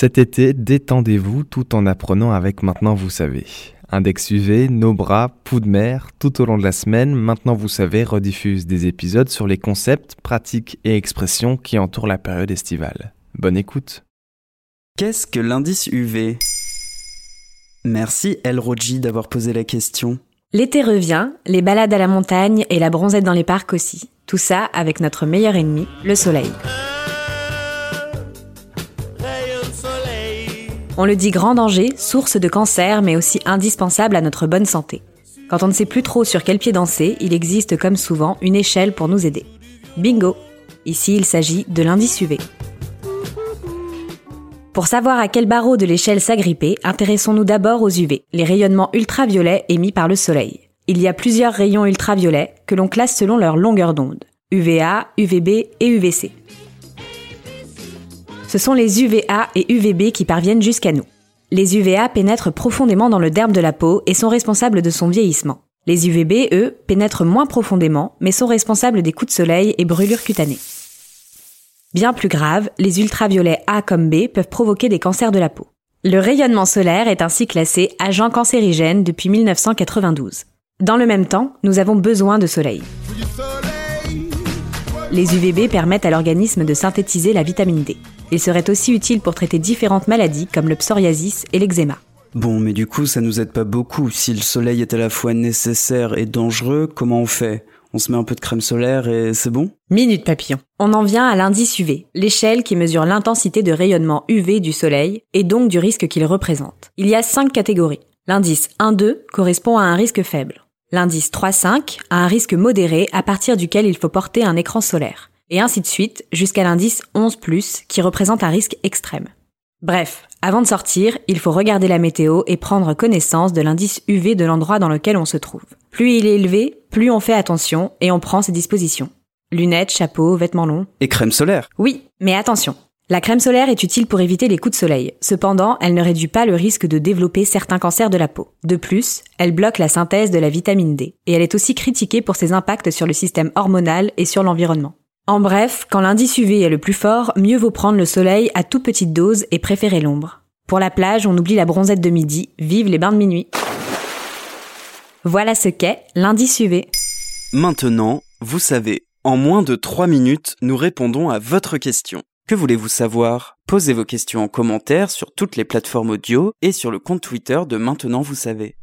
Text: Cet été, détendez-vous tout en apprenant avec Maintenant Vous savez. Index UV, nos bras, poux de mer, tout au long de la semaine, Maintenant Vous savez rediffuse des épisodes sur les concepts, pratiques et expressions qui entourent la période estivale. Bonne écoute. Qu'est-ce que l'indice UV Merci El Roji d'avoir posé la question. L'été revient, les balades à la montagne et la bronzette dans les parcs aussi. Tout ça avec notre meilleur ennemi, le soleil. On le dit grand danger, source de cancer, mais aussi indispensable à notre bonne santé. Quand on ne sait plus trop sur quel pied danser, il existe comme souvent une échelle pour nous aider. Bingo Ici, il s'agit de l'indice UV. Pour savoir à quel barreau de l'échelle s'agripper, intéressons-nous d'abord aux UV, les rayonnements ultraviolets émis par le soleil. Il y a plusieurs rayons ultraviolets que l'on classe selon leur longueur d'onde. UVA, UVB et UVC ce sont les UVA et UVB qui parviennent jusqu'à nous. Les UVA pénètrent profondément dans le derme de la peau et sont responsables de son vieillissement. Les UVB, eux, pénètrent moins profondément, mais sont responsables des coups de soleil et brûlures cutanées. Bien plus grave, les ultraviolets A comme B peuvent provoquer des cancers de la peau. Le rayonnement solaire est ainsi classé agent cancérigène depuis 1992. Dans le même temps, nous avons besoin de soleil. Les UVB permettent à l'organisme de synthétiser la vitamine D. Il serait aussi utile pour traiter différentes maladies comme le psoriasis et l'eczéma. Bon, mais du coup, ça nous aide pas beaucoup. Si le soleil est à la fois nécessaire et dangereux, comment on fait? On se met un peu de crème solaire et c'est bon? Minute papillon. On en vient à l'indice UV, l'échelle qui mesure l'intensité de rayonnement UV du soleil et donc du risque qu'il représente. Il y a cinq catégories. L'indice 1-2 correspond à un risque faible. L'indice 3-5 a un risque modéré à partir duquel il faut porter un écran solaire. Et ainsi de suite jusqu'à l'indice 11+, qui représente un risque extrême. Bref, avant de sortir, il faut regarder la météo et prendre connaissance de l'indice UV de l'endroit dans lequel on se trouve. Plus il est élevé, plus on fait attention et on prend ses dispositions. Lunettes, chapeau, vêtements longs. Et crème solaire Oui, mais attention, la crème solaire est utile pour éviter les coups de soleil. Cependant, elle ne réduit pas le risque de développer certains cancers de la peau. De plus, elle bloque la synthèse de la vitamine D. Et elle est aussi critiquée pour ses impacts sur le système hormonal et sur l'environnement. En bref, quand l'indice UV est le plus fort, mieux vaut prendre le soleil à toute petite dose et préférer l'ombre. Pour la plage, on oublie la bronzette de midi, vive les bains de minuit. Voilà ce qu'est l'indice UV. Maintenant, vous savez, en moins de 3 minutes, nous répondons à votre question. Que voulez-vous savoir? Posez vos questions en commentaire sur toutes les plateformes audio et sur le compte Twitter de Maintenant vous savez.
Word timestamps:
Cet 0.00 0.16
été, 0.16 0.54
détendez-vous 0.54 1.44
tout 1.44 1.74
en 1.74 1.84
apprenant 1.84 2.32
avec 2.32 2.62
Maintenant 2.62 2.94
Vous 2.94 3.10
savez. 3.10 3.44
Index 3.90 4.30
UV, 4.30 4.70
nos 4.70 4.94
bras, 4.94 5.28
poux 5.44 5.60
de 5.60 5.68
mer, 5.68 6.08
tout 6.18 6.40
au 6.40 6.46
long 6.46 6.56
de 6.56 6.62
la 6.62 6.72
semaine, 6.72 7.14
Maintenant 7.14 7.52
Vous 7.52 7.68
savez 7.68 8.02
rediffuse 8.02 8.66
des 8.66 8.86
épisodes 8.86 9.28
sur 9.28 9.46
les 9.46 9.58
concepts, 9.58 10.14
pratiques 10.22 10.78
et 10.84 10.96
expressions 10.96 11.58
qui 11.58 11.78
entourent 11.78 12.06
la 12.06 12.16
période 12.16 12.50
estivale. 12.50 13.12
Bonne 13.38 13.58
écoute. 13.58 14.02
Qu'est-ce 14.96 15.26
que 15.26 15.38
l'indice 15.38 15.86
UV 15.88 16.38
Merci 17.84 18.38
El 18.42 18.58
Roji 18.58 19.00
d'avoir 19.00 19.28
posé 19.28 19.52
la 19.52 19.64
question. 19.64 20.18
L'été 20.54 20.80
revient, 20.80 21.28
les 21.44 21.60
balades 21.60 21.92
à 21.92 21.98
la 21.98 22.08
montagne 22.08 22.64
et 22.70 22.78
la 22.78 22.88
bronzette 22.88 23.24
dans 23.24 23.34
les 23.34 23.44
parcs 23.44 23.74
aussi. 23.74 24.08
Tout 24.24 24.38
ça 24.38 24.64
avec 24.72 25.00
notre 25.00 25.26
meilleur 25.26 25.56
ennemi, 25.56 25.86
le 26.06 26.14
soleil. 26.14 26.50
On 31.02 31.06
le 31.06 31.16
dit 31.16 31.30
grand 31.30 31.54
danger, 31.54 31.94
source 31.96 32.36
de 32.36 32.46
cancer, 32.46 33.00
mais 33.00 33.16
aussi 33.16 33.40
indispensable 33.46 34.16
à 34.16 34.20
notre 34.20 34.46
bonne 34.46 34.66
santé. 34.66 35.00
Quand 35.48 35.62
on 35.62 35.68
ne 35.68 35.72
sait 35.72 35.86
plus 35.86 36.02
trop 36.02 36.24
sur 36.24 36.44
quel 36.44 36.58
pied 36.58 36.72
danser, 36.72 37.16
il 37.20 37.32
existe 37.32 37.78
comme 37.78 37.96
souvent 37.96 38.36
une 38.42 38.54
échelle 38.54 38.92
pour 38.92 39.08
nous 39.08 39.24
aider. 39.24 39.46
Bingo 39.96 40.36
Ici, 40.84 41.16
il 41.16 41.24
s'agit 41.24 41.64
de 41.68 41.82
l'indice 41.82 42.20
UV. 42.20 42.36
Pour 44.74 44.88
savoir 44.88 45.18
à 45.18 45.28
quel 45.28 45.46
barreau 45.46 45.78
de 45.78 45.86
l'échelle 45.86 46.20
s'agripper, 46.20 46.74
intéressons-nous 46.84 47.44
d'abord 47.44 47.80
aux 47.80 47.88
UV, 47.88 48.26
les 48.34 48.44
rayonnements 48.44 48.90
ultraviolets 48.92 49.64
émis 49.70 49.92
par 49.92 50.06
le 50.06 50.16
soleil. 50.16 50.68
Il 50.86 51.00
y 51.00 51.08
a 51.08 51.14
plusieurs 51.14 51.54
rayons 51.54 51.86
ultraviolets 51.86 52.56
que 52.66 52.74
l'on 52.74 52.88
classe 52.88 53.16
selon 53.16 53.38
leur 53.38 53.56
longueur 53.56 53.94
d'onde. 53.94 54.24
UVA, 54.50 55.06
UVB 55.16 55.48
et 55.48 55.86
UVC 55.86 56.30
ce 58.50 58.58
sont 58.58 58.74
les 58.74 59.00
UVA 59.04 59.48
et 59.54 59.72
UVB 59.72 60.10
qui 60.10 60.24
parviennent 60.24 60.60
jusqu'à 60.60 60.90
nous. 60.90 61.04
Les 61.52 61.76
UVA 61.76 62.08
pénètrent 62.08 62.52
profondément 62.52 63.08
dans 63.08 63.20
le 63.20 63.30
derme 63.30 63.52
de 63.52 63.60
la 63.60 63.72
peau 63.72 64.02
et 64.06 64.14
sont 64.14 64.28
responsables 64.28 64.82
de 64.82 64.90
son 64.90 65.06
vieillissement. 65.06 65.62
Les 65.86 66.08
UVB, 66.08 66.52
eux, 66.52 66.76
pénètrent 66.88 67.24
moins 67.24 67.46
profondément, 67.46 68.16
mais 68.18 68.32
sont 68.32 68.48
responsables 68.48 69.02
des 69.02 69.12
coups 69.12 69.30
de 69.30 69.36
soleil 69.36 69.76
et 69.78 69.84
brûlures 69.84 70.24
cutanées. 70.24 70.58
Bien 71.94 72.12
plus 72.12 72.26
grave, 72.26 72.70
les 72.76 73.00
ultraviolets 73.00 73.62
A 73.68 73.82
comme 73.82 74.10
B 74.10 74.26
peuvent 74.26 74.48
provoquer 74.48 74.88
des 74.88 74.98
cancers 74.98 75.30
de 75.30 75.38
la 75.38 75.48
peau. 75.48 75.68
Le 76.02 76.18
rayonnement 76.18 76.66
solaire 76.66 77.06
est 77.06 77.22
ainsi 77.22 77.46
classé 77.46 77.92
agent 78.00 78.30
cancérigène 78.30 79.04
depuis 79.04 79.28
1992. 79.28 80.46
Dans 80.80 80.96
le 80.96 81.06
même 81.06 81.26
temps, 81.26 81.52
nous 81.62 81.78
avons 81.78 81.94
besoin 81.94 82.40
de 82.40 82.48
soleil. 82.48 82.82
Les 85.12 85.36
UVB 85.36 85.70
permettent 85.70 86.04
à 86.04 86.10
l'organisme 86.10 86.64
de 86.64 86.74
synthétiser 86.74 87.32
la 87.32 87.44
vitamine 87.44 87.84
D. 87.84 87.96
Il 88.30 88.40
serait 88.40 88.68
aussi 88.70 88.92
utile 88.92 89.20
pour 89.20 89.34
traiter 89.34 89.58
différentes 89.58 90.08
maladies 90.08 90.46
comme 90.46 90.68
le 90.68 90.76
psoriasis 90.76 91.44
et 91.52 91.58
l'eczéma. 91.58 91.98
Bon, 92.34 92.60
mais 92.60 92.72
du 92.72 92.86
coup, 92.86 93.06
ça 93.06 93.20
nous 93.20 93.40
aide 93.40 93.52
pas 93.52 93.64
beaucoup. 93.64 94.08
Si 94.10 94.32
le 94.32 94.40
soleil 94.40 94.82
est 94.82 94.94
à 94.94 94.98
la 94.98 95.10
fois 95.10 95.34
nécessaire 95.34 96.16
et 96.16 96.26
dangereux, 96.26 96.86
comment 96.86 97.20
on 97.20 97.26
fait? 97.26 97.64
On 97.92 97.98
se 97.98 98.12
met 98.12 98.18
un 98.18 98.22
peu 98.22 98.36
de 98.36 98.40
crème 98.40 98.60
solaire 98.60 99.08
et 99.08 99.34
c'est 99.34 99.50
bon? 99.50 99.72
Minute 99.90 100.24
papillon. 100.24 100.60
On 100.78 100.92
en 100.92 101.02
vient 101.02 101.26
à 101.26 101.34
l'indice 101.34 101.76
UV, 101.80 102.06
l'échelle 102.14 102.62
qui 102.62 102.76
mesure 102.76 103.04
l'intensité 103.04 103.64
de 103.64 103.72
rayonnement 103.72 104.24
UV 104.28 104.60
du 104.60 104.72
soleil 104.72 105.22
et 105.32 105.42
donc 105.42 105.68
du 105.68 105.80
risque 105.80 106.06
qu'il 106.06 106.24
représente. 106.24 106.92
Il 106.96 107.08
y 107.08 107.16
a 107.16 107.24
cinq 107.24 107.50
catégories. 107.52 107.98
L'indice 108.28 108.68
1-2 108.78 109.16
correspond 109.32 109.76
à 109.76 109.82
un 109.82 109.96
risque 109.96 110.22
faible. 110.22 110.66
L'indice 110.92 111.32
3-5 111.32 111.98
a 112.10 112.24
un 112.24 112.26
risque 112.28 112.54
modéré 112.54 113.08
à 113.12 113.24
partir 113.24 113.56
duquel 113.56 113.86
il 113.86 113.96
faut 113.96 114.08
porter 114.08 114.44
un 114.44 114.54
écran 114.54 114.80
solaire. 114.80 115.30
Et 115.50 115.60
ainsi 115.60 115.80
de 115.80 115.86
suite 115.86 116.24
jusqu'à 116.32 116.62
l'indice 116.62 117.02
11+, 117.14 117.84
qui 117.86 118.00
représente 118.00 118.42
un 118.42 118.48
risque 118.48 118.76
extrême. 118.82 119.26
Bref, 119.82 120.24
avant 120.42 120.62
de 120.62 120.66
sortir, 120.66 121.18
il 121.26 121.38
faut 121.38 121.52
regarder 121.52 121.88
la 121.88 121.98
météo 121.98 122.42
et 122.46 122.56
prendre 122.56 122.94
connaissance 122.94 123.52
de 123.52 123.62
l'indice 123.62 124.02
UV 124.08 124.34
de 124.34 124.44
l'endroit 124.44 124.78
dans 124.78 124.88
lequel 124.88 125.16
on 125.16 125.24
se 125.24 125.36
trouve. 125.36 125.64
Plus 125.90 126.14
il 126.14 126.26
est 126.26 126.36
élevé, 126.36 126.82
plus 126.90 127.10
on 127.10 127.20
fait 127.20 127.34
attention 127.34 127.92
et 128.00 128.10
on 128.10 128.20
prend 128.20 128.42
ses 128.42 128.52
dispositions. 128.52 129.10
Lunettes, 129.52 129.90
chapeau, 129.90 130.36
vêtements 130.36 130.66
longs. 130.66 130.86
Et 131.00 131.08
crème 131.08 131.32
solaire 131.32 131.68
Oui, 131.78 132.08
mais 132.20 132.34
attention, 132.34 132.76
la 133.10 133.20
crème 133.20 133.40
solaire 133.40 133.68
est 133.68 133.82
utile 133.82 134.06
pour 134.06 134.20
éviter 134.20 134.46
les 134.46 134.56
coups 134.56 134.76
de 134.76 134.78
soleil. 134.78 135.14
Cependant, 135.20 135.78
elle 135.80 135.94
ne 135.94 136.02
réduit 136.02 136.28
pas 136.28 136.46
le 136.46 136.54
risque 136.54 136.86
de 136.86 136.98
développer 136.98 137.44
certains 137.44 137.80
cancers 137.80 138.08
de 138.08 138.16
la 138.16 138.28
peau. 138.28 138.54
De 138.62 138.76
plus, 138.76 139.24
elle 139.36 139.50
bloque 139.50 139.78
la 139.78 139.88
synthèse 139.88 140.30
de 140.30 140.38
la 140.38 140.48
vitamine 140.48 140.94
D. 140.94 141.16
Et 141.26 141.32
elle 141.32 141.42
est 141.42 141.56
aussi 141.56 141.74
critiquée 141.74 142.22
pour 142.22 142.36
ses 142.36 142.52
impacts 142.52 142.92
sur 142.92 143.08
le 143.08 143.12
système 143.12 143.50
hormonal 143.56 144.12
et 144.16 144.26
sur 144.26 144.44
l'environnement. 144.44 144.94
En 145.30 145.38
bref, 145.38 145.86
quand 145.88 146.00
l'indice 146.00 146.38
UV 146.38 146.62
est 146.62 146.68
le 146.68 146.78
plus 146.78 146.92
fort, 146.92 147.32
mieux 147.36 147.56
vaut 147.56 147.70
prendre 147.70 147.96
le 147.96 148.04
soleil 148.04 148.50
à 148.54 148.64
toute 148.64 148.82
petite 148.82 149.12
dose 149.12 149.46
et 149.52 149.60
préférer 149.60 150.00
l'ombre. 150.00 150.42
Pour 150.66 150.80
la 150.80 150.90
plage, 150.90 151.24
on 151.24 151.38
oublie 151.38 151.54
la 151.54 151.66
bronzette 151.66 152.00
de 152.00 152.10
midi, 152.10 152.48
vive 152.58 152.88
les 152.88 152.98
bains 152.98 153.12
de 153.12 153.16
minuit. 153.16 153.46
Voilà 155.22 155.54
ce 155.54 155.68
qu'est 155.68 156.02
l'indice 156.16 156.58
UV. 156.58 156.88
Maintenant, 157.52 158.24
vous 158.40 158.58
savez, 158.58 159.04
en 159.22 159.36
moins 159.36 159.62
de 159.62 159.76
3 159.76 160.08
minutes, 160.08 160.56
nous 160.62 160.76
répondons 160.76 161.30
à 161.30 161.38
votre 161.38 161.78
question. 161.78 162.22
Que 162.48 162.56
voulez-vous 162.56 162.88
savoir? 162.88 163.56
Posez 163.68 163.92
vos 163.92 164.04
questions 164.04 164.42
en 164.42 164.48
commentaire 164.48 165.12
sur 165.12 165.32
toutes 165.32 165.54
les 165.54 165.64
plateformes 165.64 166.10
audio 166.10 166.54
et 166.60 166.72
sur 166.72 166.90
le 166.90 166.98
compte 166.98 167.20
Twitter 167.20 167.60
de 167.68 167.76
Maintenant 167.76 168.22
vous 168.22 168.34
savez. 168.34 168.74